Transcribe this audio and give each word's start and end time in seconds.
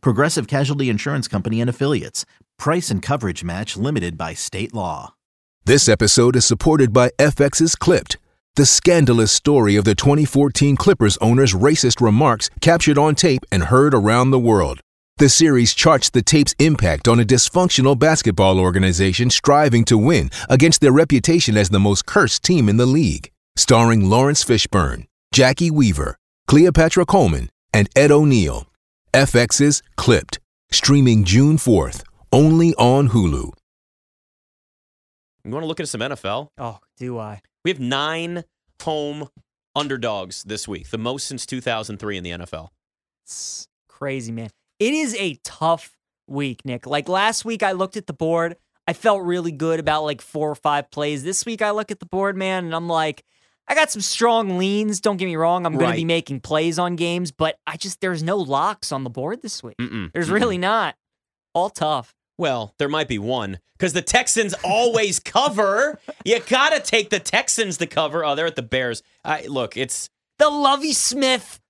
Progressive 0.00 0.46
Casualty 0.46 0.88
Insurance 0.88 1.28
Company 1.28 1.60
and 1.60 1.70
Affiliates. 1.70 2.24
Price 2.58 2.90
and 2.90 3.02
coverage 3.02 3.44
match 3.44 3.76
limited 3.76 4.16
by 4.16 4.34
state 4.34 4.74
law. 4.74 5.14
This 5.64 5.88
episode 5.88 6.36
is 6.36 6.44
supported 6.44 6.92
by 6.92 7.10
FX's 7.18 7.74
Clipped, 7.74 8.18
the 8.56 8.66
scandalous 8.66 9.32
story 9.32 9.74
of 9.74 9.84
the 9.84 9.96
2014 9.96 10.76
Clippers 10.76 11.16
owner's 11.16 11.54
racist 11.54 12.00
remarks 12.00 12.50
captured 12.60 12.96
on 12.96 13.14
tape 13.16 13.42
and 13.50 13.64
heard 13.64 13.94
around 13.94 14.30
the 14.30 14.38
world. 14.38 14.78
The 15.18 15.28
series 15.28 15.74
charts 15.74 16.10
the 16.10 16.22
tape's 16.22 16.54
impact 16.58 17.08
on 17.08 17.18
a 17.18 17.24
dysfunctional 17.24 17.98
basketball 17.98 18.60
organization 18.60 19.30
striving 19.30 19.84
to 19.86 19.96
win 19.98 20.30
against 20.48 20.80
their 20.80 20.92
reputation 20.92 21.56
as 21.56 21.70
the 21.70 21.80
most 21.80 22.04
cursed 22.04 22.42
team 22.42 22.68
in 22.68 22.76
the 22.76 22.86
league. 22.86 23.30
Starring 23.56 24.08
Laurence 24.10 24.44
Fishburne, 24.44 25.06
Jacki 25.34 25.70
Weaver, 25.70 26.16
Cleopatra 26.46 27.06
Coleman, 27.06 27.50
and 27.72 27.88
Ed 27.96 28.10
O'Neill. 28.10 28.66
FX's 29.14 29.80
Clipped, 29.96 30.40
streaming 30.72 31.22
June 31.22 31.56
4th, 31.56 32.02
only 32.32 32.74
on 32.74 33.10
Hulu. 33.10 33.52
You 35.44 35.50
want 35.52 35.62
to 35.62 35.68
look 35.68 35.78
at 35.78 35.88
some 35.88 36.00
NFL? 36.00 36.48
Oh, 36.58 36.80
do 36.96 37.16
I? 37.20 37.40
We 37.64 37.70
have 37.70 37.78
nine 37.78 38.42
home 38.82 39.28
underdogs 39.76 40.42
this 40.42 40.66
week, 40.66 40.88
the 40.90 40.98
most 40.98 41.28
since 41.28 41.46
2003 41.46 42.16
in 42.16 42.24
the 42.24 42.30
NFL. 42.30 42.70
It's 43.24 43.68
crazy, 43.88 44.32
man. 44.32 44.50
It 44.80 44.92
is 44.92 45.14
a 45.14 45.38
tough 45.44 45.96
week, 46.26 46.64
Nick. 46.64 46.84
Like 46.84 47.08
last 47.08 47.44
week, 47.44 47.62
I 47.62 47.70
looked 47.70 47.96
at 47.96 48.08
the 48.08 48.12
board. 48.12 48.56
I 48.88 48.94
felt 48.94 49.22
really 49.22 49.52
good 49.52 49.78
about 49.78 50.02
like 50.02 50.22
four 50.22 50.50
or 50.50 50.56
five 50.56 50.90
plays. 50.90 51.22
This 51.22 51.46
week, 51.46 51.62
I 51.62 51.70
look 51.70 51.92
at 51.92 52.00
the 52.00 52.06
board, 52.06 52.36
man, 52.36 52.64
and 52.64 52.74
I'm 52.74 52.88
like, 52.88 53.22
I 53.66 53.74
got 53.74 53.90
some 53.90 54.02
strong 54.02 54.58
leans. 54.58 55.00
Don't 55.00 55.16
get 55.16 55.24
me 55.26 55.36
wrong. 55.36 55.64
I'm 55.64 55.72
going 55.74 55.86
Right. 55.86 55.92
to 55.92 55.96
be 56.00 56.04
making 56.04 56.40
plays 56.40 56.78
on 56.78 56.96
games, 56.96 57.30
but 57.32 57.58
I 57.66 57.76
just, 57.76 58.00
there's 58.00 58.22
no 58.22 58.36
locks 58.36 58.92
on 58.92 59.04
the 59.04 59.10
board 59.10 59.40
this 59.42 59.62
week. 59.62 59.76
Mm-mm, 59.78 60.12
There's 60.12 60.28
mm-mm. 60.28 60.32
really 60.34 60.58
not. 60.58 60.96
All 61.54 61.70
tough. 61.70 62.14
Well, 62.36 62.74
there 62.78 62.88
might 62.88 63.08
be 63.08 63.18
one 63.18 63.58
because 63.78 63.92
the 63.92 64.02
Texans 64.02 64.54
always 64.64 65.18
cover. 65.24 65.98
You 66.24 66.40
got 66.40 66.70
to 66.70 66.80
take 66.80 67.08
the 67.10 67.20
Texans 67.20 67.78
to 67.78 67.86
cover. 67.86 68.24
Oh, 68.24 68.34
they're 68.34 68.46
at 68.46 68.56
the 68.56 68.62
Bears. 68.62 69.02
I, 69.24 69.46
look, 69.46 69.76
it's 69.76 70.10
The 70.38 70.50
Lovie 70.50 70.92
Smith 70.92 71.60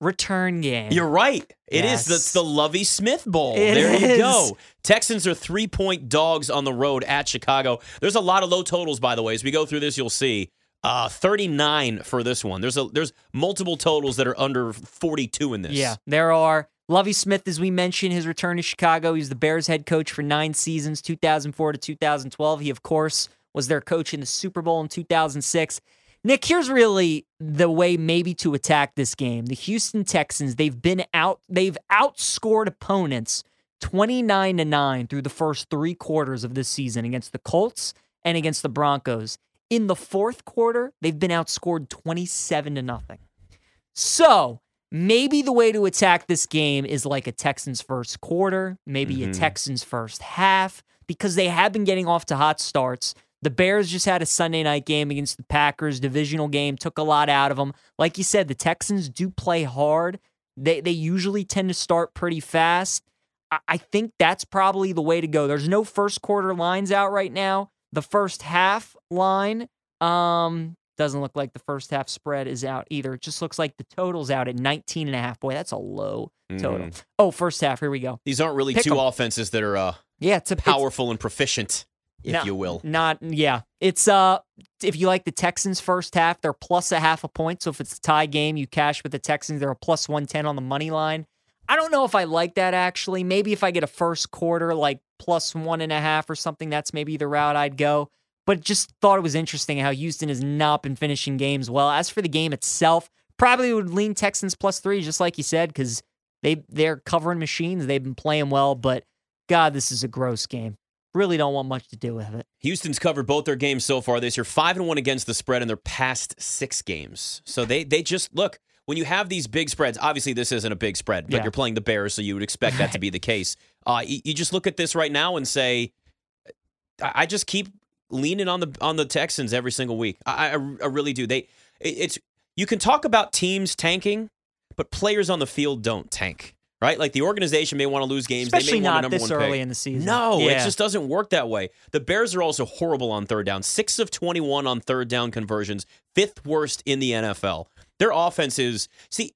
return 0.00 0.60
game. 0.62 0.90
you're 0.92 1.06
right. 1.08 1.44
It 1.68 1.84
is. 1.84 2.08
Yes. 2.08 2.10
It's 2.10 2.32
the 2.32 2.42
Lovie 2.42 2.84
Smith 2.84 3.24
Bowl. 3.26 3.54
It 3.56 3.74
there 3.74 3.94
you 4.12 4.16
go. 4.18 4.56
Texans 4.82 5.26
are 5.26 5.34
three 5.34 5.66
point 5.68 6.08
dogs 6.08 6.50
on 6.50 6.64
the 6.64 6.72
road 6.72 7.04
at 7.04 7.28
Chicago. 7.28 7.78
There's 8.00 8.16
a 8.16 8.20
lot 8.20 8.42
of 8.42 8.50
low 8.50 8.62
totals, 8.62 8.98
by 9.00 9.14
the 9.14 9.22
way. 9.22 9.34
As 9.34 9.44
we 9.44 9.50
go 9.50 9.64
through 9.66 9.80
this, 9.80 9.96
you'll 9.96 10.10
see. 10.10 10.50
Uh, 10.84 11.08
39 11.08 12.00
for 12.00 12.22
this 12.22 12.44
one. 12.44 12.60
There's 12.60 12.76
a 12.76 12.84
there's 12.84 13.12
multiple 13.32 13.76
totals 13.76 14.16
that 14.16 14.26
are 14.26 14.38
under 14.38 14.72
42 14.72 15.54
in 15.54 15.62
this. 15.62 15.72
Yeah, 15.72 15.96
there 16.06 16.32
are. 16.32 16.68
Lovie 16.88 17.12
Smith, 17.12 17.46
as 17.46 17.60
we 17.60 17.70
mentioned, 17.70 18.12
his 18.12 18.26
return 18.26 18.56
to 18.56 18.62
Chicago. 18.62 19.14
He's 19.14 19.28
the 19.28 19.36
Bears 19.36 19.68
head 19.68 19.86
coach 19.86 20.10
for 20.10 20.22
nine 20.22 20.52
seasons, 20.52 21.00
2004 21.00 21.72
to 21.72 21.78
2012. 21.78 22.60
He, 22.60 22.70
of 22.70 22.82
course, 22.82 23.28
was 23.54 23.68
their 23.68 23.80
coach 23.80 24.12
in 24.12 24.20
the 24.20 24.26
Super 24.26 24.60
Bowl 24.60 24.80
in 24.80 24.88
2006. 24.88 25.80
Nick, 26.24 26.44
here's 26.44 26.70
really 26.70 27.26
the 27.40 27.70
way 27.70 27.96
maybe 27.96 28.34
to 28.34 28.54
attack 28.54 28.94
this 28.94 29.14
game. 29.14 29.46
The 29.46 29.54
Houston 29.54 30.04
Texans, 30.04 30.56
they've 30.56 30.80
been 30.80 31.04
out, 31.14 31.40
they've 31.48 31.76
outscored 31.90 32.66
opponents 32.66 33.42
29 33.80 34.58
to 34.58 34.64
9 34.64 35.06
through 35.08 35.22
the 35.22 35.28
first 35.28 35.68
three 35.68 35.94
quarters 35.94 36.44
of 36.44 36.54
this 36.54 36.68
season 36.68 37.04
against 37.04 37.32
the 37.32 37.38
Colts 37.38 37.94
and 38.24 38.36
against 38.36 38.62
the 38.62 38.68
Broncos. 38.68 39.38
In 39.72 39.86
the 39.86 39.96
fourth 39.96 40.44
quarter, 40.44 40.92
they've 41.00 41.18
been 41.18 41.30
outscored 41.30 41.88
27 41.88 42.74
to 42.74 42.82
nothing. 42.82 43.20
So 43.94 44.60
maybe 44.90 45.40
the 45.40 45.50
way 45.52 45.72
to 45.72 45.86
attack 45.86 46.26
this 46.26 46.44
game 46.44 46.84
is 46.84 47.06
like 47.06 47.26
a 47.26 47.32
Texans 47.32 47.80
first 47.80 48.20
quarter, 48.20 48.76
maybe 48.86 49.24
a 49.24 49.28
Mhm. 49.28 49.38
Texans 49.38 49.82
first 49.82 50.20
half, 50.20 50.82
because 51.06 51.36
they 51.36 51.48
have 51.48 51.72
been 51.72 51.84
getting 51.84 52.06
off 52.06 52.26
to 52.26 52.36
hot 52.36 52.60
starts. 52.60 53.14
The 53.40 53.48
Bears 53.48 53.90
just 53.90 54.04
had 54.04 54.20
a 54.20 54.26
Sunday 54.26 54.62
night 54.62 54.84
game 54.84 55.10
against 55.10 55.38
the 55.38 55.42
Packers, 55.44 56.00
divisional 56.00 56.48
game, 56.48 56.76
took 56.76 56.98
a 56.98 57.02
lot 57.02 57.30
out 57.30 57.50
of 57.50 57.56
them. 57.56 57.72
Like 57.98 58.18
you 58.18 58.24
said, 58.24 58.48
the 58.48 58.54
Texans 58.54 59.08
do 59.08 59.30
play 59.30 59.64
hard. 59.64 60.20
They 60.54 60.82
they 60.82 60.90
usually 60.90 61.44
tend 61.46 61.70
to 61.70 61.74
start 61.74 62.12
pretty 62.12 62.40
fast. 62.40 63.02
I, 63.50 63.58
I 63.66 63.76
think 63.78 64.12
that's 64.18 64.44
probably 64.44 64.92
the 64.92 65.00
way 65.00 65.22
to 65.22 65.26
go. 65.26 65.46
There's 65.46 65.66
no 65.66 65.82
first 65.82 66.20
quarter 66.22 66.54
lines 66.54 66.92
out 66.92 67.10
right 67.10 67.32
now. 67.32 67.70
The 67.92 68.02
first 68.02 68.42
half 68.42 68.96
line, 69.10 69.68
um, 70.00 70.76
doesn't 70.98 71.20
look 71.20 71.34
like 71.36 71.52
the 71.52 71.58
first 71.60 71.90
half 71.90 72.08
spread 72.08 72.46
is 72.46 72.64
out 72.64 72.86
either. 72.90 73.14
It 73.14 73.22
just 73.22 73.40
looks 73.42 73.58
like 73.58 73.76
the 73.76 73.84
total's 73.96 74.30
out 74.30 74.46
at 74.48 74.56
19 74.56 75.08
and 75.08 75.16
a 75.16 75.18
half. 75.18 75.40
Boy, 75.40 75.54
that's 75.54 75.72
a 75.72 75.76
low 75.76 76.30
total. 76.58 76.88
Mhm. 76.88 77.02
Oh, 77.18 77.30
first 77.30 77.60
half. 77.62 77.80
Here 77.80 77.90
we 77.90 77.98
go. 78.00 78.20
These 78.26 78.40
aren't 78.40 78.56
really 78.56 78.74
Pick 78.74 78.84
two 78.84 78.92
'em. 78.92 78.98
offenses 79.06 79.50
that 79.50 79.62
are 79.62 79.76
uh, 79.76 79.94
Yeah, 80.20 80.36
it's 80.36 80.50
a 80.50 80.54
it's- 80.54 80.64
powerful 80.64 81.10
and 81.10 81.18
proficient, 81.18 81.86
if 82.22 82.44
you 82.44 82.54
will. 82.54 82.80
Not 82.84 83.18
yeah. 83.22 83.62
It's 83.80 84.06
uh 84.06 84.38
if 84.82 84.94
you 84.96 85.06
like 85.06 85.24
the 85.24 85.32
Texans 85.32 85.80
first 85.80 86.14
half, 86.14 86.40
they're 86.40 86.52
plus 86.52 86.92
a 86.92 87.00
half 87.00 87.24
a 87.24 87.28
point. 87.28 87.62
So 87.62 87.70
if 87.70 87.80
it's 87.80 87.96
a 87.96 88.00
tie 88.00 88.26
game, 88.26 88.56
you 88.56 88.66
cash 88.66 89.02
with 89.02 89.12
the 89.12 89.18
Texans. 89.18 89.60
They're 89.60 89.70
a 89.70 89.76
plus 89.76 90.08
one 90.08 90.26
ten 90.26 90.44
on 90.46 90.56
the 90.56 90.62
money 90.62 90.90
line. 90.90 91.26
I 91.68 91.76
don't 91.76 91.92
know 91.92 92.04
if 92.04 92.14
I 92.14 92.24
like 92.24 92.54
that 92.56 92.74
actually. 92.74 93.24
Maybe 93.24 93.52
if 93.52 93.62
I 93.64 93.70
get 93.70 93.84
a 93.84 93.88
first 93.88 94.30
quarter 94.30 94.74
like 94.74 95.00
plus 95.18 95.54
one 95.54 95.80
and 95.80 95.92
a 95.92 96.00
half 96.00 96.28
or 96.28 96.34
something, 96.34 96.70
that's 96.70 96.92
maybe 96.92 97.16
the 97.16 97.28
route 97.28 97.56
I'd 97.56 97.76
go. 97.76 98.10
But 98.44 98.60
just 98.60 98.92
thought 99.00 99.18
it 99.18 99.22
was 99.22 99.36
interesting 99.36 99.78
how 99.78 99.92
Houston 99.92 100.28
has 100.28 100.42
not 100.42 100.82
been 100.82 100.96
finishing 100.96 101.36
games 101.36 101.70
well. 101.70 101.90
As 101.90 102.10
for 102.10 102.20
the 102.20 102.28
game 102.28 102.52
itself, 102.52 103.08
probably 103.36 103.72
would 103.72 103.90
lean 103.90 104.14
Texans 104.14 104.54
plus 104.54 104.80
three, 104.80 105.00
just 105.00 105.20
like 105.20 105.38
you 105.38 105.44
said, 105.44 105.68
because 105.68 106.02
they 106.42 106.64
they're 106.68 106.96
covering 106.96 107.38
machines. 107.38 107.86
They've 107.86 108.02
been 108.02 108.16
playing 108.16 108.50
well, 108.50 108.74
but 108.74 109.04
God, 109.48 109.74
this 109.74 109.92
is 109.92 110.02
a 110.02 110.08
gross 110.08 110.46
game. 110.46 110.76
Really 111.14 111.36
don't 111.36 111.52
want 111.52 111.68
much 111.68 111.88
to 111.88 111.96
do 111.96 112.14
with 112.14 112.34
it. 112.34 112.46
Houston's 112.60 112.98
covered 112.98 113.26
both 113.26 113.44
their 113.44 113.56
games 113.56 113.84
so 113.84 114.00
far 114.00 114.18
this 114.18 114.36
year, 114.36 114.44
five 114.44 114.76
and 114.76 114.86
one 114.86 114.98
against 114.98 115.26
the 115.26 115.34
spread 115.34 115.62
in 115.62 115.68
their 115.68 115.76
past 115.76 116.40
six 116.40 116.82
games. 116.82 117.42
So 117.44 117.64
they 117.64 117.84
they 117.84 118.02
just 118.02 118.34
look 118.34 118.58
when 118.86 118.98
you 118.98 119.04
have 119.04 119.28
these 119.28 119.46
big 119.46 119.68
spreads. 119.70 119.96
Obviously, 120.00 120.32
this 120.32 120.52
isn't 120.52 120.72
a 120.72 120.76
big 120.76 120.96
spread, 120.96 121.26
but 121.26 121.36
Yeah. 121.38 121.42
you're 121.42 121.50
playing 121.52 121.74
the 121.74 121.80
Bears, 121.80 122.14
so 122.14 122.22
you 122.22 122.34
would 122.34 122.42
expect 122.42 122.78
that 122.78 122.92
to 122.92 122.98
be 122.98 123.10
the 123.10 123.18
case. 123.18 123.56
Uh, 123.86 124.02
you, 124.04 124.20
you 124.24 124.34
just 124.34 124.52
look 124.52 124.66
at 124.66 124.76
this 124.76 124.94
right 124.94 125.12
now 125.12 125.36
and 125.36 125.46
say, 125.46 125.92
I, 127.02 127.12
I 127.14 127.26
just 127.26 127.46
keep 127.46 127.68
leaning 128.10 128.48
on 128.48 128.60
the 128.60 128.76
on 128.80 128.96
the 128.96 129.04
Texans 129.04 129.52
every 129.52 129.72
single 129.72 129.96
week. 129.96 130.18
I, 130.26 130.48
I, 130.48 130.50
I 130.52 130.86
really 130.86 131.12
do. 131.12 131.26
They 131.26 131.38
it- 131.80 131.96
it's 131.98 132.18
you 132.56 132.66
can 132.66 132.78
talk 132.78 133.04
about 133.04 133.32
teams 133.32 133.74
tanking, 133.74 134.28
but 134.76 134.90
players 134.90 135.30
on 135.30 135.38
the 135.38 135.46
field 135.46 135.82
don't 135.82 136.10
tank. 136.10 136.54
Right, 136.82 136.98
like 136.98 137.12
the 137.12 137.22
organization 137.22 137.78
may 137.78 137.86
want 137.86 138.02
to 138.02 138.06
lose 138.12 138.26
games. 138.26 138.48
Especially 138.48 138.72
they 138.72 138.80
may 138.80 138.86
want 138.88 138.92
a 138.92 138.96
not 138.96 139.02
number 139.02 139.14
this 139.18 139.30
one 139.30 139.38
pick. 139.38 139.48
early 139.48 139.60
in 139.60 139.68
the 139.68 139.74
season. 139.76 140.04
No, 140.04 140.40
it 140.40 140.54
just 140.64 140.76
doesn't 140.78 141.06
work 141.08 141.30
that 141.30 141.48
way. 141.48 141.70
The 141.92 142.00
Bears 142.00 142.34
are 142.34 142.42
also 142.42 142.64
horrible 142.64 143.12
on 143.12 143.24
third 143.24 143.46
down. 143.46 143.62
Six 143.62 144.00
of 144.00 144.10
21 144.10 144.66
on 144.66 144.80
third 144.80 145.06
down 145.06 145.30
conversions, 145.30 145.86
fifth 146.16 146.44
worst 146.44 146.82
in 146.84 146.98
the 146.98 147.12
NFL. 147.12 147.66
Their 148.02 148.10
offense 148.10 148.58
is, 148.58 148.88
see, 149.12 149.32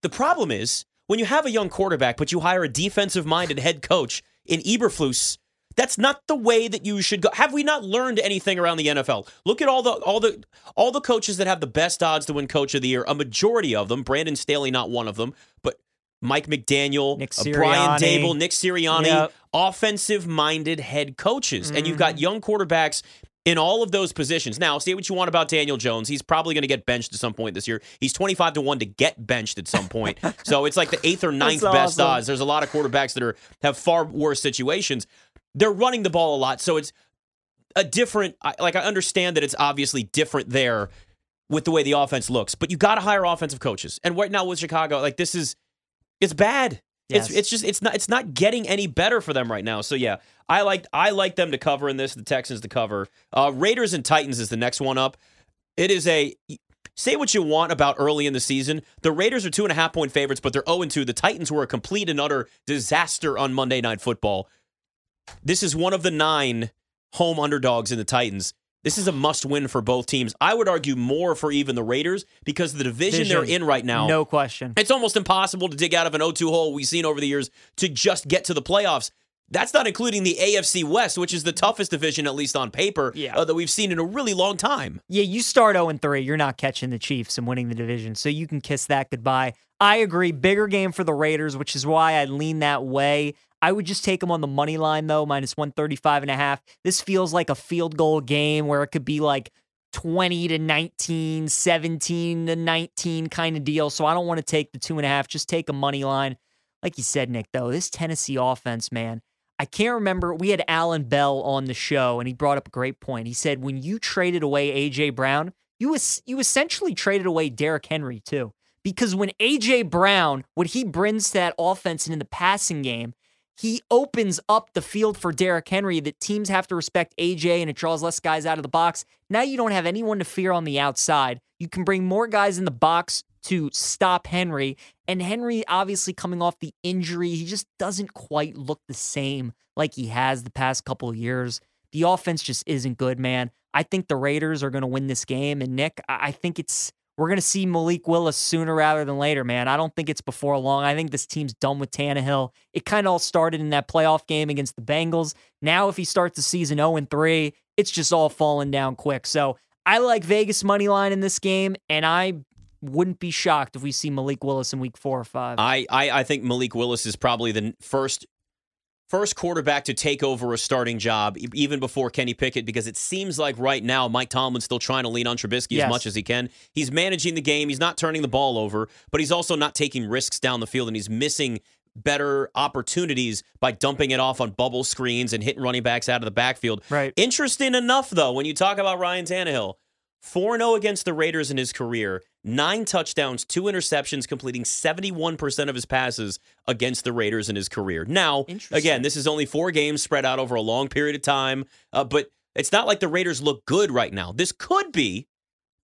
the 0.00 0.08
problem 0.08 0.50
is 0.50 0.86
when 1.06 1.18
you 1.18 1.26
have 1.26 1.44
a 1.44 1.50
young 1.50 1.68
quarterback, 1.68 2.16
but 2.16 2.32
you 2.32 2.40
hire 2.40 2.64
a 2.64 2.68
defensive 2.68 3.26
minded 3.26 3.58
head 3.58 3.82
coach 3.82 4.22
in 4.46 4.60
Eberflus, 4.60 5.36
that's 5.76 5.98
not 5.98 6.26
the 6.28 6.34
way 6.34 6.66
that 6.66 6.86
you 6.86 7.02
should 7.02 7.20
go. 7.20 7.28
Have 7.34 7.52
we 7.52 7.62
not 7.62 7.84
learned 7.84 8.20
anything 8.20 8.58
around 8.58 8.78
the 8.78 8.86
NFL? 8.86 9.28
Look 9.44 9.60
at 9.60 9.68
all 9.68 9.82
the 9.82 9.90
all 9.90 10.18
the 10.18 10.42
all 10.76 10.92
the 10.92 11.02
coaches 11.02 11.36
that 11.36 11.46
have 11.46 11.60
the 11.60 11.66
best 11.66 12.02
odds 12.02 12.24
to 12.24 12.32
win 12.32 12.48
coach 12.48 12.74
of 12.74 12.80
the 12.80 12.88
year. 12.88 13.04
A 13.06 13.14
majority 13.14 13.76
of 13.76 13.88
them, 13.88 14.02
Brandon 14.02 14.34
Staley 14.34 14.70
not 14.70 14.88
one 14.88 15.06
of 15.06 15.16
them, 15.16 15.34
but 15.62 15.78
Mike 16.22 16.46
McDaniel, 16.46 17.18
Nick 17.18 17.32
uh, 17.38 17.44
Brian. 17.52 18.00
Daboll, 18.00 18.34
Nick 18.34 18.52
Sirianni, 18.52 19.04
Yep. 19.08 19.32
offensive 19.52 20.26
minded 20.26 20.80
head 20.80 21.18
coaches. 21.18 21.70
And 21.70 21.86
you've 21.86 21.98
got 21.98 22.18
young 22.18 22.40
quarterbacks 22.40 23.02
in 23.48 23.56
all 23.56 23.82
of 23.82 23.90
those 23.90 24.12
positions. 24.12 24.58
Now, 24.58 24.78
say 24.78 24.92
what 24.92 25.08
you 25.08 25.14
want 25.14 25.28
about 25.28 25.48
Daniel 25.48 25.78
Jones. 25.78 26.06
He's 26.06 26.20
probably 26.20 26.54
going 26.54 26.62
to 26.62 26.68
get 26.68 26.84
benched 26.84 27.14
at 27.14 27.18
some 27.18 27.32
point 27.32 27.54
this 27.54 27.66
year. 27.66 27.80
He's 27.98 28.12
25 28.12 28.52
to 28.54 28.60
1 28.60 28.78
to 28.80 28.84
get 28.84 29.26
benched 29.26 29.58
at 29.58 29.66
some 29.66 29.88
point. 29.88 30.18
so 30.44 30.66
it's 30.66 30.76
like 30.76 30.90
the 30.90 31.00
eighth 31.02 31.24
or 31.24 31.32
ninth 31.32 31.62
That's 31.62 31.74
best 31.74 32.00
awesome. 32.00 32.06
odds. 32.06 32.26
There's 32.26 32.40
a 32.40 32.44
lot 32.44 32.62
of 32.62 32.70
quarterbacks 32.70 33.14
that 33.14 33.22
are 33.22 33.36
have 33.62 33.78
far 33.78 34.04
worse 34.04 34.42
situations. 34.42 35.06
They're 35.54 35.72
running 35.72 36.02
the 36.02 36.10
ball 36.10 36.36
a 36.36 36.38
lot. 36.38 36.60
So 36.60 36.76
it's 36.76 36.92
a 37.74 37.84
different 37.84 38.36
like 38.60 38.76
I 38.76 38.80
understand 38.80 39.36
that 39.36 39.44
it's 39.44 39.54
obviously 39.58 40.02
different 40.02 40.50
there 40.50 40.90
with 41.48 41.64
the 41.64 41.70
way 41.70 41.82
the 41.82 41.92
offense 41.92 42.28
looks, 42.28 42.54
but 42.54 42.70
you 42.70 42.76
got 42.76 42.96
to 42.96 43.00
hire 43.00 43.24
offensive 43.24 43.60
coaches. 43.60 43.98
And 44.04 44.14
right 44.14 44.30
now 44.30 44.44
with 44.44 44.58
Chicago, 44.58 45.00
like 45.00 45.16
this 45.16 45.34
is 45.34 45.56
it's 46.20 46.34
bad. 46.34 46.82
It's 47.08 47.30
Yes. 47.30 47.38
it's 47.38 47.50
just 47.50 47.64
it's 47.64 47.80
not 47.80 47.94
it's 47.94 48.08
not 48.08 48.34
getting 48.34 48.68
any 48.68 48.86
better 48.86 49.20
for 49.20 49.32
them 49.32 49.50
right 49.50 49.64
now. 49.64 49.80
So 49.80 49.94
yeah, 49.94 50.16
I 50.48 50.62
like 50.62 50.84
I 50.92 51.10
like 51.10 51.36
them 51.36 51.52
to 51.52 51.58
cover 51.58 51.88
in 51.88 51.96
this. 51.96 52.14
The 52.14 52.22
Texans 52.22 52.60
to 52.60 52.68
cover. 52.68 53.08
Uh, 53.32 53.50
Raiders 53.54 53.94
and 53.94 54.04
Titans 54.04 54.38
is 54.38 54.50
the 54.50 54.56
next 54.58 54.80
one 54.80 54.98
up. 54.98 55.16
It 55.76 55.90
is 55.90 56.06
a 56.06 56.34
say 56.94 57.16
what 57.16 57.32
you 57.32 57.42
want 57.42 57.72
about 57.72 57.96
early 57.98 58.26
in 58.26 58.34
the 58.34 58.40
season. 58.40 58.82
The 59.02 59.12
Raiders 59.12 59.46
are 59.46 59.50
two 59.50 59.64
and 59.64 59.72
a 59.72 59.74
half 59.74 59.92
point 59.94 60.12
favorites, 60.12 60.40
but 60.40 60.52
they're 60.52 60.64
zero 60.66 60.82
and 60.82 60.90
two. 60.90 61.04
The 61.06 61.12
Titans 61.14 61.50
were 61.50 61.62
a 61.62 61.66
complete 61.66 62.10
and 62.10 62.20
utter 62.20 62.46
disaster 62.66 63.38
on 63.38 63.54
Monday 63.54 63.80
Night 63.80 64.00
Football. 64.02 64.48
This 65.42 65.62
is 65.62 65.74
one 65.74 65.94
of 65.94 66.02
the 66.02 66.10
nine 66.10 66.70
home 67.14 67.38
underdogs 67.40 67.90
in 67.90 67.96
the 67.98 68.04
Titans. 68.04 68.52
This 68.84 68.96
is 68.96 69.08
a 69.08 69.12
must 69.12 69.44
win 69.44 69.66
for 69.68 69.80
both 69.80 70.06
teams. 70.06 70.34
I 70.40 70.54
would 70.54 70.68
argue 70.68 70.94
more 70.94 71.34
for 71.34 71.50
even 71.50 71.74
the 71.74 71.82
Raiders 71.82 72.24
because 72.44 72.74
the 72.74 72.84
division, 72.84 73.26
they're 73.28 73.42
in 73.44 73.64
right 73.64 73.84
now. 73.84 74.06
No 74.06 74.24
question. 74.24 74.72
It's 74.76 74.90
almost 74.90 75.16
impossible 75.16 75.68
to 75.68 75.76
dig 75.76 75.94
out 75.94 76.06
of 76.06 76.14
an 76.14 76.20
0-2 76.20 76.48
hole 76.48 76.72
we've 76.72 76.86
seen 76.86 77.04
over 77.04 77.20
the 77.20 77.26
years 77.26 77.50
to 77.78 77.88
just 77.88 78.28
get 78.28 78.44
to 78.44 78.54
the 78.54 78.62
playoffs. 78.62 79.10
That's 79.50 79.72
not 79.72 79.86
including 79.86 80.24
the 80.24 80.36
AFC 80.38 80.84
West, 80.84 81.16
which 81.18 81.32
is 81.32 81.42
the 81.42 81.52
toughest 81.52 81.90
division, 81.90 82.26
at 82.26 82.34
least 82.34 82.54
on 82.54 82.70
paper, 82.70 83.12
Yeah. 83.16 83.34
uh, 83.36 83.44
that 83.46 83.54
we've 83.54 83.70
seen 83.70 83.90
in 83.90 83.98
a 83.98 84.04
really 84.04 84.34
long 84.34 84.58
time. 84.58 85.00
Yeah, 85.08 85.22
you 85.22 85.40
start 85.40 85.74
0 85.74 85.88
and 85.88 86.00
3. 86.00 86.20
You're 86.20 86.36
not 86.36 86.58
catching 86.58 86.90
the 86.90 86.98
Chiefs 86.98 87.38
and 87.38 87.46
winning 87.46 87.68
the 87.70 87.74
division. 87.74 88.14
So 88.14 88.28
you 88.28 88.46
can 88.46 88.60
kiss 88.60 88.84
that 88.86 89.10
goodbye. 89.10 89.54
I 89.80 89.96
agree. 89.96 90.32
Bigger 90.32 90.66
game 90.66 90.92
for 90.92 91.02
the 91.02 91.14
Raiders, 91.14 91.56
which 91.56 91.74
is 91.74 91.86
why 91.86 92.12
I 92.14 92.26
lean 92.26 92.58
that 92.58 92.84
way. 92.84 93.34
I 93.60 93.72
would 93.72 93.86
just 93.86 94.04
take 94.04 94.20
them 94.20 94.30
on 94.30 94.40
the 94.40 94.46
money 94.46 94.76
line, 94.76 95.06
though, 95.06 95.26
minus 95.26 95.56
135 95.56 96.22
and 96.22 96.30
a 96.30 96.36
half. 96.36 96.62
This 96.84 97.00
feels 97.00 97.32
like 97.32 97.50
a 97.50 97.54
field 97.54 97.96
goal 97.96 98.20
game 98.20 98.66
where 98.66 98.82
it 98.82 98.88
could 98.88 99.04
be 99.04 99.20
like 99.20 99.50
20 99.92 100.48
to 100.48 100.58
19, 100.58 101.48
17 101.48 102.46
to 102.46 102.56
19 102.56 103.26
kind 103.28 103.56
of 103.56 103.64
deal. 103.64 103.90
So 103.90 104.06
I 104.06 104.14
don't 104.14 104.26
want 104.26 104.38
to 104.38 104.44
take 104.44 104.72
the 104.72 104.78
two 104.78 104.98
and 104.98 105.06
a 105.06 105.08
half. 105.08 105.28
Just 105.28 105.48
take 105.48 105.68
a 105.68 105.72
money 105.72 106.04
line. 106.04 106.36
Like 106.82 106.96
you 106.96 107.02
said, 107.02 107.30
Nick, 107.30 107.46
though, 107.52 107.70
this 107.70 107.90
Tennessee 107.90 108.36
offense, 108.36 108.92
man, 108.92 109.22
I 109.58 109.64
can't 109.64 109.94
remember. 109.94 110.32
We 110.32 110.50
had 110.50 110.62
Alan 110.68 111.04
Bell 111.04 111.40
on 111.42 111.64
the 111.64 111.74
show, 111.74 112.20
and 112.20 112.28
he 112.28 112.34
brought 112.34 112.58
up 112.58 112.68
a 112.68 112.70
great 112.70 113.00
point. 113.00 113.26
He 113.26 113.32
said 113.32 113.62
when 113.62 113.82
you 113.82 113.98
traded 113.98 114.42
away 114.44 114.88
AJ 114.88 115.16
Brown, 115.16 115.52
you 115.80 115.96
you 116.26 116.38
essentially 116.38 116.94
traded 116.94 117.26
away 117.26 117.50
Derrick 117.50 117.86
Henry 117.86 118.20
too, 118.20 118.52
because 118.84 119.16
when 119.16 119.30
AJ 119.40 119.90
Brown, 119.90 120.44
what 120.54 120.68
he 120.68 120.84
brings 120.84 121.28
to 121.28 121.34
that 121.34 121.54
offense 121.58 122.06
and 122.06 122.12
in 122.12 122.20
the 122.20 122.24
passing 122.24 122.82
game, 122.82 123.14
he 123.58 123.82
opens 123.90 124.38
up 124.48 124.70
the 124.72 124.82
field 124.82 125.18
for 125.18 125.32
Derrick 125.32 125.68
Henry. 125.68 126.00
That 126.00 126.20
teams 126.20 126.48
have 126.48 126.66
to 126.68 126.76
respect 126.76 127.14
AJ, 127.18 127.60
and 127.60 127.68
it 127.68 127.76
draws 127.76 128.02
less 128.02 128.20
guys 128.20 128.46
out 128.46 128.58
of 128.58 128.62
the 128.62 128.68
box. 128.68 129.04
Now 129.28 129.42
you 129.42 129.56
don't 129.56 129.72
have 129.72 129.86
anyone 129.86 130.20
to 130.20 130.24
fear 130.24 130.52
on 130.52 130.64
the 130.64 130.78
outside. 130.78 131.40
You 131.58 131.68
can 131.68 131.84
bring 131.84 132.04
more 132.04 132.28
guys 132.28 132.58
in 132.58 132.64
the 132.64 132.70
box 132.70 133.24
to 133.44 133.70
stop 133.72 134.28
Henry. 134.28 134.76
And 135.06 135.20
Henry, 135.20 135.66
obviously 135.66 136.12
coming 136.12 136.40
off 136.40 136.58
the 136.60 136.74
injury, 136.82 137.30
he 137.30 137.44
just 137.44 137.66
doesn't 137.78 138.14
quite 138.14 138.56
look 138.56 138.80
the 138.86 138.94
same 138.94 139.52
like 139.76 139.94
he 139.94 140.06
has 140.06 140.44
the 140.44 140.50
past 140.50 140.84
couple 140.84 141.08
of 141.08 141.16
years. 141.16 141.60
The 141.92 142.02
offense 142.02 142.42
just 142.42 142.62
isn't 142.66 142.98
good, 142.98 143.18
man. 143.18 143.50
I 143.74 143.82
think 143.82 144.08
the 144.08 144.16
Raiders 144.16 144.62
are 144.62 144.70
going 144.70 144.82
to 144.82 144.88
win 144.88 145.06
this 145.06 145.24
game. 145.24 145.62
And 145.62 145.74
Nick, 145.74 146.00
I 146.08 146.30
think 146.30 146.58
it's 146.58 146.92
we're 147.18 147.26
going 147.26 147.36
to 147.36 147.42
see 147.42 147.66
Malik 147.66 148.06
Willis 148.06 148.36
sooner 148.36 148.72
rather 148.72 149.04
than 149.04 149.18
later, 149.18 149.42
man. 149.42 149.66
I 149.66 149.76
don't 149.76 149.94
think 149.94 150.08
it's 150.08 150.20
before 150.20 150.56
long. 150.56 150.84
I 150.84 150.94
think 150.94 151.10
this 151.10 151.26
team's 151.26 151.52
done 151.52 151.80
with 151.80 151.90
Tannehill. 151.90 152.50
It 152.72 152.84
kind 152.84 153.08
of 153.08 153.12
all 153.12 153.18
started 153.18 153.60
in 153.60 153.70
that 153.70 153.88
playoff 153.88 154.24
game 154.28 154.50
against 154.50 154.76
the 154.76 154.82
Bengals. 154.82 155.34
Now, 155.60 155.88
if 155.88 155.96
he 155.96 156.04
starts 156.04 156.36
the 156.36 156.42
season 156.42 156.78
0 156.78 156.96
and 156.96 157.10
3, 157.10 157.52
it's 157.76 157.90
just 157.90 158.12
all 158.12 158.28
falling 158.28 158.70
down 158.70 158.94
quick. 158.94 159.26
So 159.26 159.58
I 159.84 159.98
like 159.98 160.22
Vegas 160.22 160.62
money 160.62 160.86
line 160.86 161.10
in 161.10 161.18
this 161.18 161.40
game, 161.40 161.74
and 161.88 162.06
I 162.06 162.34
wouldn't 162.80 163.18
be 163.18 163.32
shocked 163.32 163.74
if 163.74 163.82
we 163.82 163.90
see 163.90 164.10
Malik 164.10 164.44
Willis 164.44 164.72
in 164.72 164.78
week 164.78 164.96
four 164.96 165.18
or 165.18 165.24
five. 165.24 165.58
I, 165.58 165.86
I, 165.90 166.10
I 166.20 166.22
think 166.22 166.44
Malik 166.44 166.76
Willis 166.76 167.04
is 167.04 167.16
probably 167.16 167.50
the 167.50 167.74
first 167.80 168.26
first 169.08 169.36
quarterback 169.36 169.84
to 169.86 169.94
take 169.94 170.22
over 170.22 170.52
a 170.52 170.58
starting 170.58 170.98
job, 170.98 171.36
even 171.54 171.80
before 171.80 172.10
Kenny 172.10 172.34
Pickett, 172.34 172.66
because 172.66 172.86
it 172.86 172.96
seems 172.96 173.38
like 173.38 173.58
right 173.58 173.82
now 173.82 174.06
Mike 174.08 174.28
Tomlin's 174.28 174.64
still 174.64 174.78
trying 174.78 175.04
to 175.04 175.08
lean 175.08 175.26
on 175.26 175.36
Trubisky 175.36 175.72
Yes. 175.76 175.86
as 175.86 175.90
much 175.90 176.06
as 176.06 176.14
he 176.14 176.22
can. 176.22 176.50
He's 176.72 176.92
managing 176.92 177.34
the 177.34 177.40
game. 177.40 177.68
He's 177.68 177.80
not 177.80 177.96
turning 177.96 178.22
the 178.22 178.28
ball 178.28 178.58
over, 178.58 178.88
but 179.10 179.20
he's 179.20 179.32
also 179.32 179.56
not 179.56 179.74
taking 179.74 180.06
risks 180.08 180.38
down 180.38 180.60
the 180.60 180.66
field, 180.66 180.88
and 180.88 180.96
he's 180.96 181.08
missing 181.10 181.60
better 181.96 182.50
opportunities 182.54 183.42
by 183.60 183.72
dumping 183.72 184.10
it 184.12 184.20
off 184.20 184.40
on 184.40 184.50
bubble 184.50 184.84
screens 184.84 185.32
and 185.32 185.42
hitting 185.42 185.62
running 185.62 185.82
backs 185.82 186.08
out 186.08 186.20
of 186.20 186.24
the 186.26 186.30
backfield. 186.30 186.82
Right. 186.90 187.12
Interesting 187.16 187.74
enough, 187.74 188.10
though, 188.10 188.32
when 188.32 188.46
you 188.46 188.54
talk 188.54 188.78
about 188.78 188.98
Ryan 188.98 189.24
Tannehill, 189.24 189.74
4 190.20 190.58
0 190.58 190.74
against 190.74 191.04
the 191.04 191.12
Raiders 191.14 191.50
in 191.50 191.56
his 191.56 191.72
career, 191.72 192.22
nine 192.48 192.84
touchdowns, 192.84 193.44
two 193.44 193.64
interceptions, 193.64 194.26
completing 194.26 194.64
71% 194.64 195.68
of 195.68 195.74
his 195.74 195.84
passes 195.86 196.38
against 196.66 197.04
the 197.04 197.12
Raiders 197.12 197.48
in 197.48 197.56
his 197.56 197.68
career. 197.68 198.04
Now, 198.04 198.44
again, 198.72 199.02
this 199.02 199.16
is 199.16 199.26
only 199.26 199.46
four 199.46 199.70
games 199.70 200.02
spread 200.02 200.24
out 200.24 200.38
over 200.38 200.54
a 200.54 200.60
long 200.60 200.88
period 200.88 201.14
of 201.14 201.22
time, 201.22 201.64
uh, 201.92 202.04
but 202.04 202.30
it's 202.54 202.72
not 202.72 202.86
like 202.86 203.00
the 203.00 203.08
Raiders 203.08 203.40
look 203.42 203.64
good 203.66 203.90
right 203.90 204.12
now. 204.12 204.32
This 204.32 204.52
could 204.52 204.90
be 204.92 205.28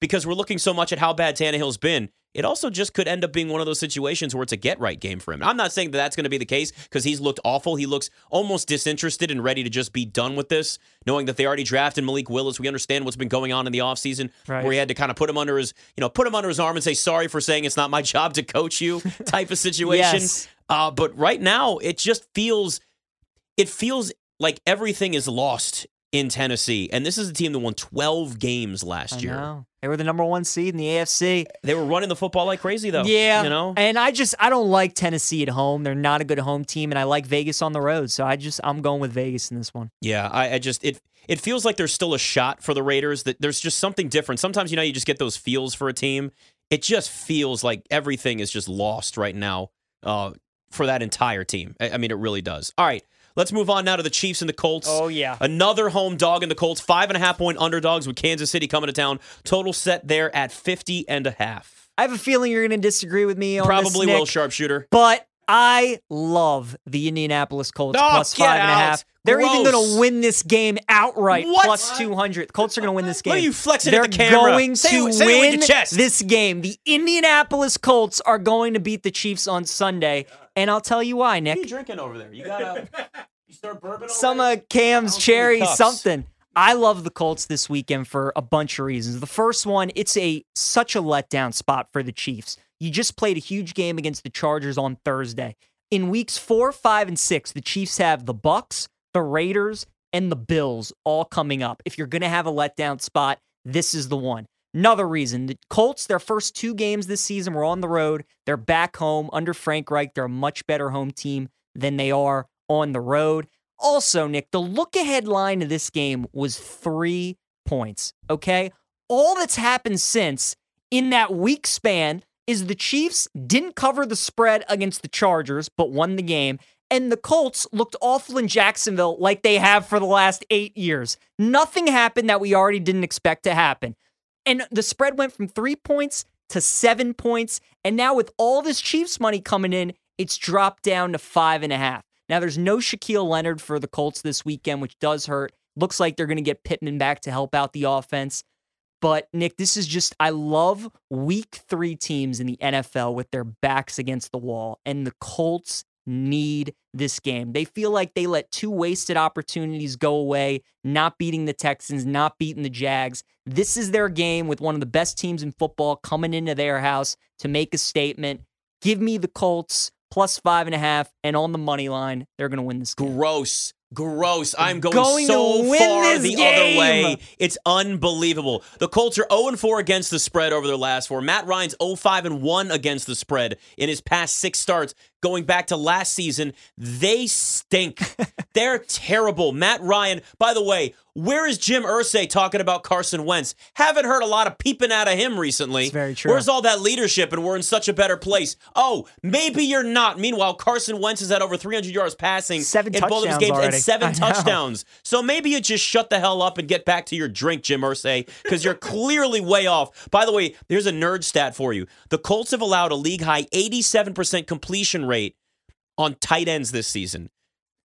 because 0.00 0.26
we're 0.26 0.34
looking 0.34 0.58
so 0.58 0.74
much 0.74 0.92
at 0.92 0.98
how 0.98 1.12
bad 1.12 1.36
Tannehill's 1.36 1.78
been. 1.78 2.10
It 2.34 2.44
also 2.44 2.68
just 2.68 2.92
could 2.94 3.06
end 3.06 3.24
up 3.24 3.32
being 3.32 3.48
one 3.48 3.60
of 3.60 3.66
those 3.66 3.78
situations 3.78 4.34
where 4.34 4.42
it's 4.42 4.52
a 4.52 4.56
get 4.56 4.80
right 4.80 4.98
game 4.98 5.20
for 5.20 5.32
him. 5.32 5.42
I'm 5.42 5.56
not 5.56 5.72
saying 5.72 5.92
that 5.92 5.98
that's 5.98 6.16
going 6.16 6.24
to 6.24 6.30
be 6.30 6.36
the 6.38 6.44
case 6.44 6.72
because 6.72 7.04
he's 7.04 7.20
looked 7.20 7.38
awful. 7.44 7.76
He 7.76 7.86
looks 7.86 8.10
almost 8.28 8.66
disinterested 8.68 9.30
and 9.30 9.42
ready 9.42 9.62
to 9.62 9.70
just 9.70 9.92
be 9.92 10.04
done 10.04 10.34
with 10.34 10.48
this, 10.48 10.78
knowing 11.06 11.26
that 11.26 11.36
they 11.36 11.46
already 11.46 11.62
drafted 11.62 12.02
Malik 12.04 12.28
Willis. 12.28 12.58
We 12.58 12.66
understand 12.66 13.04
what's 13.04 13.16
been 13.16 13.28
going 13.28 13.52
on 13.52 13.66
in 13.66 13.72
the 13.72 13.78
offseason 13.78 14.30
Right. 14.48 14.64
where 14.64 14.72
he 14.72 14.78
had 14.78 14.88
to 14.88 14.94
kind 14.94 15.10
of 15.10 15.16
put 15.16 15.30
him 15.30 15.38
under 15.38 15.56
his, 15.56 15.74
you 15.96 16.00
know, 16.00 16.08
put 16.08 16.26
him 16.26 16.34
under 16.34 16.48
his 16.48 16.58
arm 16.58 16.76
and 16.76 16.82
say 16.82 16.94
sorry 16.94 17.28
for 17.28 17.40
saying 17.40 17.64
it's 17.64 17.76
not 17.76 17.88
my 17.90 18.02
job 18.14 18.34
to 18.34 18.42
coach 18.42 18.80
you 18.80 19.00
type 19.26 19.50
of 19.52 19.58
situation. 19.58 20.20
Yes. 20.20 20.48
Uh, 20.68 20.90
but 20.90 21.16
right 21.16 21.40
now, 21.40 21.78
it 21.78 21.98
just 21.98 22.26
feels 22.34 22.80
it 23.56 23.68
feels 23.68 24.12
like 24.40 24.60
everything 24.66 25.14
is 25.14 25.28
lost 25.28 25.86
in 26.10 26.28
Tennessee. 26.28 26.88
And 26.92 27.04
this 27.04 27.18
is 27.18 27.28
a 27.28 27.32
team 27.32 27.52
that 27.52 27.58
won 27.58 27.74
12 27.74 28.38
games 28.38 28.82
last 28.84 29.14
I 29.14 29.18
year. 29.18 29.34
know. 29.34 29.66
They 29.84 29.88
were 29.88 29.98
the 29.98 30.04
number 30.04 30.24
one 30.24 30.44
seed 30.44 30.72
in 30.72 30.78
the 30.78 30.86
AFC. 30.86 31.44
They 31.62 31.74
were 31.74 31.84
running 31.84 32.08
the 32.08 32.16
football 32.16 32.46
like 32.46 32.60
crazy, 32.60 32.88
though. 32.88 33.04
Yeah. 33.04 33.42
You 33.42 33.50
know? 33.50 33.74
And 33.76 33.98
I 33.98 34.12
just 34.12 34.34
I 34.38 34.48
don't 34.48 34.70
like 34.70 34.94
Tennessee 34.94 35.42
at 35.42 35.50
home. 35.50 35.82
They're 35.82 35.94
not 35.94 36.22
a 36.22 36.24
good 36.24 36.38
home 36.38 36.64
team, 36.64 36.90
and 36.90 36.98
I 36.98 37.02
like 37.02 37.26
Vegas 37.26 37.60
on 37.60 37.74
the 37.74 37.82
road. 37.82 38.10
So 38.10 38.24
I 38.24 38.36
just 38.36 38.62
I'm 38.64 38.80
going 38.80 39.02
with 39.02 39.12
Vegas 39.12 39.50
in 39.50 39.58
this 39.58 39.74
one. 39.74 39.90
Yeah, 40.00 40.26
I, 40.32 40.54
I 40.54 40.58
just 40.58 40.82
it 40.86 41.02
it 41.28 41.38
feels 41.38 41.66
like 41.66 41.76
there's 41.76 41.92
still 41.92 42.14
a 42.14 42.18
shot 42.18 42.62
for 42.62 42.72
the 42.72 42.82
Raiders. 42.82 43.24
That 43.24 43.38
there's 43.42 43.60
just 43.60 43.78
something 43.78 44.08
different. 44.08 44.40
Sometimes 44.40 44.70
you 44.70 44.76
know 44.76 44.82
you 44.82 44.94
just 44.94 45.06
get 45.06 45.18
those 45.18 45.36
feels 45.36 45.74
for 45.74 45.90
a 45.90 45.92
team. 45.92 46.32
It 46.70 46.80
just 46.80 47.10
feels 47.10 47.62
like 47.62 47.82
everything 47.90 48.40
is 48.40 48.50
just 48.50 48.70
lost 48.70 49.18
right 49.18 49.36
now 49.36 49.68
uh, 50.02 50.32
for 50.70 50.86
that 50.86 51.02
entire 51.02 51.44
team. 51.44 51.76
I, 51.78 51.90
I 51.90 51.96
mean, 51.98 52.10
it 52.10 52.16
really 52.16 52.40
does. 52.40 52.72
All 52.78 52.86
right, 52.86 53.04
let's 53.36 53.52
move 53.52 53.70
on 53.70 53.84
now 53.84 53.96
to 53.96 54.02
the 54.02 54.10
Chiefs 54.10 54.42
and 54.42 54.48
the 54.48 54.54
Colts. 54.54 54.86
Oh, 54.90 55.08
yeah. 55.08 55.36
another 55.40 55.88
home 55.88 56.16
dog 56.16 56.42
in 56.42 56.48
the 56.48 56.54
Colts. 56.54 56.80
Five 56.80 57.10
and 57.10 57.16
a 57.16 57.20
half 57.20 57.38
point 57.38 57.58
underdogs 57.58 58.06
with 58.06 58.16
Kansas 58.16 58.50
City 58.50 58.66
coming 58.66 58.88
to 58.88 58.92
town. 58.92 59.20
Total 59.44 59.72
set 59.72 60.06
there 60.06 60.34
at 60.34 60.52
50 60.52 61.08
and 61.08 61.26
a 61.26 61.32
half. 61.32 61.88
I 61.96 62.02
have 62.02 62.12
a 62.12 62.18
feeling 62.18 62.50
you're 62.50 62.66
going 62.66 62.80
to 62.80 62.86
disagree 62.86 63.24
with 63.24 63.38
me 63.38 63.58
on 63.58 63.68
this, 63.68 63.92
Probably 63.92 64.06
will, 64.06 64.26
sharpshooter. 64.26 64.88
But 64.90 65.26
I 65.48 65.98
love 66.10 66.76
the 66.86 67.08
Indianapolis 67.08 67.70
Colts 67.70 67.98
Oh, 68.00 68.08
plus 68.10 68.34
get 68.34 68.48
and 68.48 68.58
a 68.70 68.74
half. 68.74 69.04
They're 69.24 69.40
even 69.40 69.62
going 69.64 69.94
to 69.94 69.98
win 70.00 70.20
this 70.20 70.42
game 70.42 70.76
outright 70.88 71.46
What? 71.46 71.64
plus 71.64 71.96
200. 71.96 72.52
Colts 72.52 72.76
are 72.76 72.82
going 72.82 72.88
to 72.88 72.96
win 72.96 73.06
this 73.06 73.22
game. 73.22 73.30
Look 73.32 73.38
at 73.38 73.42
you 73.44 73.52
flexing 73.54 73.90
They're 73.92 74.04
at 74.04 74.10
the 74.10 74.16
camera. 74.18 74.50
going 74.52 74.76
Say 74.76 74.90
to 75.06 75.12
say 75.12 75.26
win 75.26 75.52
your 75.58 75.62
chest. 75.66 75.96
this 75.96 76.20
game. 76.20 76.60
The 76.60 76.76
Indianapolis 76.84 77.76
Colts 77.78 78.20
are 78.22 78.38
going 78.38 78.74
to 78.74 78.80
beat 78.80 79.02
the 79.02 79.10
Chiefs 79.10 79.48
on 79.48 79.64
Sunday. 79.64 80.26
And 80.56 80.70
I'll 80.70 80.80
tell 80.82 81.02
you 81.02 81.16
why, 81.16 81.40
Nick. 81.40 81.56
What 81.56 81.58
are 81.58 81.62
you 81.62 81.68
drinking 81.68 81.98
over 82.00 82.18
there? 82.18 82.32
You 82.32 82.44
got 82.44 82.62
a 82.62 82.88
you 83.46 83.54
start 83.54 83.80
bourbon. 83.80 84.08
some 84.10 84.40
already? 84.40 84.60
of 84.60 84.68
Cam's 84.68 85.16
cherry 85.16 85.64
something. 85.64 86.26
I 86.56 86.74
love 86.74 87.02
the 87.02 87.10
Colts 87.10 87.46
this 87.46 87.68
weekend 87.68 88.06
for 88.06 88.32
a 88.36 88.42
bunch 88.42 88.78
of 88.78 88.84
reasons. 88.84 89.18
The 89.20 89.26
first 89.26 89.64
one, 89.66 89.90
it's 89.96 90.16
a 90.18 90.44
such 90.54 90.94
a 90.94 91.00
letdown 91.02 91.52
spot 91.54 91.88
for 91.92 92.02
the 92.02 92.12
Chiefs. 92.12 92.58
You 92.84 92.90
just 92.90 93.16
played 93.16 93.38
a 93.38 93.40
huge 93.40 93.72
game 93.72 93.96
against 93.96 94.24
the 94.24 94.28
Chargers 94.30 94.76
on 94.76 94.98
Thursday. 95.06 95.56
In 95.90 96.10
weeks 96.10 96.36
4, 96.36 96.70
5 96.70 97.08
and 97.08 97.18
6, 97.18 97.52
the 97.52 97.62
Chiefs 97.62 97.96
have 97.96 98.26
the 98.26 98.34
Bucks, 98.34 98.90
the 99.14 99.22
Raiders, 99.22 99.86
and 100.12 100.30
the 100.30 100.36
Bills 100.36 100.92
all 101.02 101.24
coming 101.24 101.62
up. 101.62 101.82
If 101.86 101.96
you're 101.96 102.06
going 102.06 102.20
to 102.20 102.28
have 102.28 102.46
a 102.46 102.52
letdown 102.52 103.00
spot, 103.00 103.38
this 103.64 103.94
is 103.94 104.08
the 104.08 104.18
one. 104.18 104.44
Another 104.74 105.08
reason, 105.08 105.46
the 105.46 105.56
Colts, 105.70 106.06
their 106.06 106.18
first 106.18 106.54
two 106.54 106.74
games 106.74 107.06
this 107.06 107.22
season 107.22 107.54
were 107.54 107.64
on 107.64 107.80
the 107.80 107.88
road. 107.88 108.26
They're 108.44 108.58
back 108.58 108.98
home 108.98 109.30
under 109.32 109.54
Frank 109.54 109.90
Reich. 109.90 110.12
They're 110.12 110.24
a 110.24 110.28
much 110.28 110.66
better 110.66 110.90
home 110.90 111.10
team 111.10 111.48
than 111.74 111.96
they 111.96 112.10
are 112.10 112.48
on 112.68 112.92
the 112.92 113.00
road. 113.00 113.46
Also, 113.78 114.26
Nick, 114.26 114.50
the 114.50 114.60
look 114.60 114.94
ahead 114.94 115.26
line 115.26 115.62
of 115.62 115.70
this 115.70 115.88
game 115.88 116.26
was 116.34 116.58
three 116.58 117.38
points. 117.64 118.12
Okay. 118.28 118.72
All 119.08 119.36
that's 119.36 119.56
happened 119.56 120.02
since 120.02 120.54
in 120.90 121.08
that 121.08 121.32
week 121.32 121.66
span 121.66 122.22
is 122.46 122.66
the 122.66 122.74
Chiefs 122.74 123.28
didn't 123.46 123.74
cover 123.76 124.04
the 124.06 124.16
spread 124.16 124.64
against 124.68 125.02
the 125.02 125.08
Chargers, 125.08 125.68
but 125.68 125.90
won 125.90 126.16
the 126.16 126.22
game. 126.22 126.58
And 126.90 127.10
the 127.10 127.16
Colts 127.16 127.66
looked 127.72 127.96
awful 128.00 128.38
in 128.38 128.46
Jacksonville 128.46 129.16
like 129.18 129.42
they 129.42 129.56
have 129.56 129.86
for 129.86 129.98
the 129.98 130.06
last 130.06 130.44
eight 130.50 130.76
years. 130.76 131.16
Nothing 131.38 131.86
happened 131.86 132.28
that 132.28 132.40
we 132.40 132.54
already 132.54 132.78
didn't 132.80 133.04
expect 133.04 133.44
to 133.44 133.54
happen. 133.54 133.96
And 134.46 134.66
the 134.70 134.82
spread 134.82 135.18
went 135.18 135.32
from 135.32 135.48
three 135.48 135.76
points 135.76 136.26
to 136.50 136.60
seven 136.60 137.14
points. 137.14 137.60
And 137.82 137.96
now, 137.96 138.14
with 138.14 138.30
all 138.36 138.60
this 138.60 138.80
Chiefs 138.80 139.18
money 139.18 139.40
coming 139.40 139.72
in, 139.72 139.94
It's 140.16 140.36
dropped 140.36 140.84
down 140.84 141.12
to 141.12 141.18
five 141.18 141.62
and 141.62 141.72
a 141.72 141.76
half. 141.76 142.04
Now, 142.28 142.40
there's 142.40 142.58
no 142.58 142.78
Shaquille 142.78 143.28
Leonard 143.28 143.60
for 143.60 143.78
the 143.78 143.88
Colts 143.88 144.22
this 144.22 144.44
weekend, 144.44 144.80
which 144.80 144.98
does 144.98 145.26
hurt. 145.26 145.52
Looks 145.76 145.98
like 145.98 146.16
they're 146.16 146.26
going 146.26 146.36
to 146.36 146.42
get 146.42 146.64
Pittman 146.64 146.98
back 146.98 147.20
to 147.22 147.30
help 147.30 147.54
out 147.54 147.72
the 147.72 147.84
offense. 147.84 148.44
But, 149.00 149.28
Nick, 149.32 149.56
this 149.56 149.76
is 149.76 149.86
just, 149.86 150.14
I 150.18 150.30
love 150.30 150.88
week 151.10 151.60
three 151.68 151.94
teams 151.94 152.40
in 152.40 152.46
the 152.46 152.56
NFL 152.56 153.14
with 153.14 153.30
their 153.30 153.44
backs 153.44 153.98
against 153.98 154.32
the 154.32 154.38
wall. 154.38 154.80
And 154.86 155.06
the 155.06 155.12
Colts 155.20 155.84
need 156.06 156.74
this 156.92 157.20
game. 157.20 157.52
They 157.52 157.64
feel 157.64 157.90
like 157.90 158.14
they 158.14 158.26
let 158.26 158.50
two 158.50 158.70
wasted 158.70 159.16
opportunities 159.16 159.96
go 159.96 160.14
away, 160.16 160.62
not 160.82 161.18
beating 161.18 161.44
the 161.44 161.52
Texans, 161.52 162.04
not 162.04 162.38
beating 162.38 162.62
the 162.62 162.70
Jags. 162.70 163.22
This 163.46 163.76
is 163.76 163.90
their 163.90 164.08
game 164.08 164.48
with 164.48 164.60
one 164.60 164.74
of 164.74 164.80
the 164.80 164.86
best 164.86 165.18
teams 165.18 165.42
in 165.42 165.52
football 165.52 165.96
coming 165.96 166.34
into 166.34 166.54
their 166.54 166.80
house 166.80 167.16
to 167.38 167.48
make 167.48 167.74
a 167.74 167.78
statement. 167.78 168.42
Give 168.80 169.00
me 169.00 169.18
the 169.18 169.28
Colts 169.28 169.90
plus 170.10 170.38
five 170.38 170.66
and 170.66 170.74
a 170.74 170.78
half, 170.78 171.10
and 171.24 171.36
on 171.36 171.52
the 171.52 171.58
money 171.58 171.88
line, 171.88 172.26
they're 172.38 172.48
going 172.48 172.58
to 172.58 172.62
win 172.62 172.78
this 172.78 172.94
game. 172.94 173.16
Gross. 173.16 173.72
Gross. 173.94 174.54
I'm 174.58 174.80
going, 174.80 174.94
Going 174.94 175.26
so 175.26 175.62
far 175.78 176.18
the 176.18 176.34
game. 176.34 176.40
other 176.74 176.78
way. 176.78 177.18
It's 177.38 177.56
unbelievable. 177.64 178.62
The 178.78 178.88
Colts 178.88 179.18
are 179.18 179.26
0 179.30 179.56
4 179.56 179.78
against 179.78 180.10
the 180.10 180.18
spread 180.18 180.52
over 180.52 180.66
their 180.66 180.76
last 180.76 181.06
four. 181.08 181.20
Matt 181.22 181.46
Ryan's 181.46 181.74
0 181.82 181.96
5 181.96 182.26
and 182.26 182.42
1 182.42 182.70
against 182.70 183.06
the 183.06 183.14
spread 183.14 183.56
in 183.78 183.88
his 183.88 184.00
past 184.00 184.36
six 184.36 184.58
starts. 184.58 184.94
Going 185.22 185.44
back 185.44 185.68
to 185.68 185.76
last 185.78 186.12
season, 186.12 186.52
they 186.76 187.26
stink. 187.26 187.98
They're 188.52 188.78
terrible. 188.78 189.52
Matt 189.52 189.80
Ryan, 189.80 190.20
by 190.38 190.52
the 190.52 190.62
way, 190.62 190.94
where 191.14 191.46
is 191.46 191.56
Jim 191.56 191.82
Irsay 191.82 192.28
talking 192.28 192.60
about 192.60 192.82
Carson 192.82 193.24
Wentz? 193.24 193.54
Haven't 193.74 194.04
heard 194.04 194.22
a 194.22 194.26
lot 194.26 194.46
of 194.46 194.58
peeping 194.58 194.92
out 194.92 195.08
of 195.08 195.14
him 195.18 195.40
recently. 195.40 195.84
It's 195.84 195.92
very 195.92 196.14
true. 196.14 196.30
Where's 196.30 196.46
all 196.46 196.60
that 196.62 196.80
leadership 196.82 197.32
and 197.32 197.42
we're 197.42 197.56
in 197.56 197.62
such 197.62 197.88
a 197.88 197.94
better 197.94 198.18
place? 198.18 198.56
Oh, 198.76 199.06
maybe 199.22 199.64
you're 199.64 199.82
not. 199.82 200.18
Meanwhile, 200.18 200.54
Carson 200.54 201.00
Wentz 201.00 201.22
is 201.22 201.30
at 201.30 201.40
over 201.40 201.56
300 201.56 201.88
yards 201.90 202.14
passing 202.14 202.60
Seven 202.60 202.94
in 202.94 203.00
both 203.08 203.24
of 203.24 203.30
his 203.30 203.38
games 203.38 203.52
already. 203.52 203.76
and 203.76 203.82
seven 203.84 204.08
I 204.08 204.12
know. 204.12 204.18
touchdowns. 204.18 204.84
So 205.02 205.22
maybe 205.22 205.50
you 205.50 205.60
just 205.60 205.84
shut 205.84 206.10
the 206.10 206.18
hell 206.18 206.42
up 206.42 206.58
and 206.58 206.66
get 206.68 206.84
back 206.84 207.06
to 207.06 207.16
your 207.16 207.28
drink, 207.28 207.62
Jim 207.62 207.82
Irsay, 207.82 208.28
because 208.42 208.64
you're 208.64 208.74
clearly 208.74 209.40
way 209.40 209.66
off. 209.66 210.08
By 210.10 210.24
the 210.24 210.32
way, 210.32 210.54
here's 210.68 210.86
a 210.86 210.92
nerd 210.92 211.24
stat 211.24 211.54
for 211.54 211.72
you. 211.72 211.86
The 212.08 212.18
Colts 212.18 212.50
have 212.52 212.60
allowed 212.60 212.92
a 212.92 212.96
league 212.96 213.22
high 213.22 213.44
87% 213.44 214.46
completion 214.46 215.04
rate 215.06 215.36
on 215.96 216.14
tight 216.16 216.48
ends 216.48 216.72
this 216.72 216.88
season. 216.88 217.30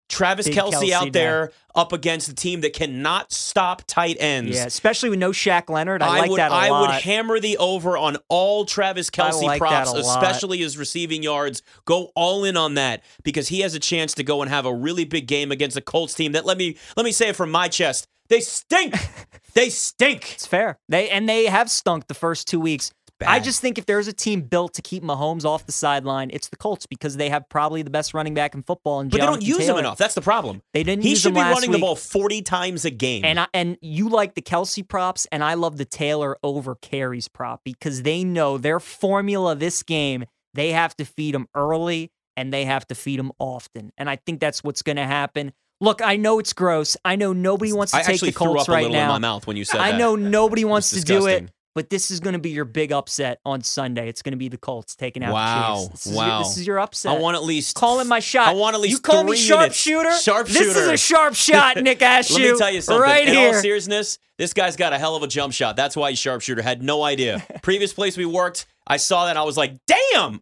Travis 0.10 0.48
Big 0.48 0.58
Kelce, 0.58 0.74
Kelce 0.74 0.92
out 0.92 1.14
there 1.14 1.52
up 1.76 1.94
against 1.94 2.28
a 2.28 2.36
team 2.36 2.62
that 2.62 2.74
cannot 2.74 3.32
stop 3.32 3.84
tight 3.88 4.18
ends. 4.20 4.58
Yeah, 4.58 4.66
especially 4.66 5.10
with 5.10 5.20
no 5.20 5.30
Shaq 5.30 5.70
Leonard. 5.70 6.02
I, 6.02 6.20
like 6.20 6.30
would 6.32 6.40
that 6.40 6.52
a 6.52 6.56
I 6.56 6.70
lot. 6.70 6.82
would 6.82 7.02
hammer 7.02 7.40
the 7.40 7.58
over 7.58 7.98
on 7.98 8.18
all 8.28 8.66
Travis 8.66 9.10
Kelce 9.10 9.44
like 9.44 9.60
props, 9.60 9.94
especially 9.94 10.58
his 10.58 10.78
receiving 10.78 11.24
yards. 11.24 11.62
Go 11.86 12.12
all 12.16 12.44
in 12.44 12.58
on 12.58 12.74
that 12.74 13.04
because 13.24 13.48
he 13.48 13.62
has 13.62 13.76
a 13.76 13.80
chance 13.80 14.14
to 14.16 14.24
go 14.24 14.42
and 14.42 14.50
have 14.50 14.66
a 14.66 14.74
really 14.74 15.06
big 15.06 15.28
game 15.28 15.52
against 15.52 15.78
a 15.78 15.82
Colts 15.82 16.14
team 16.16 16.34
that 16.34 16.46
let 16.46 16.58
me 16.58 16.76
let 16.98 17.06
me 17.06 17.12
say 17.12 17.30
it 17.30 17.36
from 17.36 17.52
my 17.52 17.68
chest. 17.68 18.08
They 18.30 18.42
stink. 18.42 18.96
they 19.54 19.70
stink. 19.70 20.34
It's 20.34 20.46
fair. 20.46 20.80
They 20.88 21.10
and 21.10 21.28
they 21.28 21.46
have 21.46 21.70
stunk 21.70 22.08
the 22.08 22.14
first 22.14 22.48
two 22.48 22.60
weeks. 22.60 22.92
I 23.28 23.40
just 23.40 23.62
think 23.62 23.78
if 23.78 23.86
there's 23.86 24.08
a 24.08 24.14
team 24.14 24.42
built 24.42 24.74
to 24.76 24.82
keep 24.82 25.04
Mahomes 25.04 25.46
off 25.46 25.66
the 25.66 25.72
sideline, 25.72 26.30
it's 26.32 26.50
the 26.50 26.56
Colts 26.56 26.86
because 26.86 27.18
they 27.18 27.30
have 27.30 27.50
probably 27.50 27.82
the 27.82 27.90
best 27.90 28.14
running 28.14 28.34
back 28.34 28.56
in 28.56 28.64
football. 28.64 29.00
And 29.00 29.12
But 29.12 29.18
they 29.20 29.26
don't 29.26 29.42
Jonathan 29.42 29.48
use 29.48 29.68
him 29.68 29.78
enough. 29.78 29.98
That's 29.98 30.16
the 30.16 30.22
problem. 30.22 30.62
They 30.74 30.84
didn't. 30.84 31.04
He 31.04 31.16
should 31.16 31.30
him 31.30 31.36
be 31.36 31.42
running 31.42 31.72
the 31.72 31.80
ball 31.80 31.96
40 31.96 32.42
times 32.44 32.86
a 32.86 32.92
game. 32.92 33.26
And 33.26 33.40
I, 33.42 33.48
and 33.54 33.78
you 33.82 34.10
like 34.10 34.36
the 34.36 34.42
Kelce 34.42 34.88
props, 34.88 35.28
and 35.32 35.44
I 35.44 35.56
love 35.56 35.78
the 35.78 35.86
Taylor 35.86 36.38
over 36.44 36.76
carries 36.76 37.28
prop 37.28 37.62
because 37.64 38.04
they 38.04 38.24
know 38.24 38.58
their 38.58 38.80
formula 38.80 39.56
this 39.56 39.84
game. 39.84 40.26
They 40.54 40.72
have 40.72 40.96
to 40.98 41.06
feed 41.06 41.36
them 41.36 41.48
early 41.56 42.12
and 42.38 42.54
they 42.54 42.66
have 42.66 42.88
to 42.88 42.96
feed 42.96 43.20
them 43.20 43.32
often, 43.38 43.92
and 43.98 44.10
I 44.10 44.16
think 44.16 44.40
that's 44.40 44.64
what's 44.64 44.82
going 44.82 44.96
to 44.96 45.06
happen. 45.06 45.52
Look, 45.82 46.02
I 46.02 46.16
know 46.18 46.40
it's 46.40 46.54
gross. 46.54 46.98
I 47.06 47.16
know 47.16 47.32
nobody 47.34 47.72
wants 47.74 47.92
to 47.92 48.00
I 48.00 48.04
take 48.04 48.20
the 48.20 48.32
Colts 48.32 48.68
right 48.68 48.90
now. 48.90 49.04
in 49.04 49.08
my 49.08 49.20
mouth 49.20 49.48
when 49.48 49.56
you 49.56 49.64
said 49.66 49.80
I 49.80 49.98
know 49.98 50.16
nobody 50.16 50.66
wants 50.66 50.92
to 50.92 51.02
do 51.02 51.28
it. 51.28 51.50
But 51.80 51.90
this 51.90 52.12
is 52.12 52.20
going 52.20 52.34
to 52.34 52.40
be 52.40 52.50
your 52.50 52.66
big 52.66 52.92
upset 52.92 53.40
on 53.46 53.62
Sunday. 53.62 54.10
It's 54.10 54.22
going 54.22 54.34
to 54.34 54.38
be 54.38 54.50
the 54.50 54.58
Colts 54.58 54.98
taking 54.98 55.24
out 55.24 55.32
Wow. 55.32 55.76
the 55.76 55.88
Chiefs. 55.92 55.94
This 56.04 56.08
is 56.08 56.18
Wow. 56.18 56.28
Your, 56.28 56.40
this 56.44 56.58
is 56.58 56.68
your 56.68 56.78
upset. 56.80 57.16
I 57.16 57.18
want 57.18 57.38
at 57.38 57.44
least 57.46 57.74
calling 57.74 58.06
my 58.10 58.20
shot. 58.20 58.50
I 58.50 58.54
want 58.54 58.74
at 58.76 58.82
least 58.82 58.92
you 58.92 59.00
call 59.00 59.24
me 59.24 59.38
sharpshooter. 59.38 60.12
Sharpshooter. 60.12 60.60
This 60.66 60.76
is 60.76 60.88
a 60.90 60.98
sharp 60.98 61.36
shot, 61.36 61.78
Nick 61.78 62.00
Ashew. 62.00 62.32
Let 62.34 62.52
me 62.52 62.58
tell 62.58 62.70
you 62.72 62.82
something. 62.82 63.02
Right 63.02 63.26
In 63.30 63.34
here. 63.34 63.48
all 63.56 63.62
seriousness, 63.62 64.20
this 64.38 64.52
guy's 64.52 64.76
got 64.76 64.92
a 64.92 64.98
hell 65.00 65.16
of 65.16 65.24
a 65.24 65.28
jump 65.28 65.54
shot. 65.54 65.78
That's 65.78 65.96
why 65.96 66.10
he's 66.10 66.20
sharpshooter. 66.20 66.62
Had 66.62 66.84
no 66.84 67.02
idea. 67.02 67.42
Previous 67.62 67.94
place 67.94 68.18
we 68.18 68.26
worked, 68.26 68.66
I 68.86 68.98
saw 68.98 69.28
that. 69.28 69.38
I 69.38 69.44
was 69.44 69.56
like, 69.56 69.76
damn. 69.88 70.42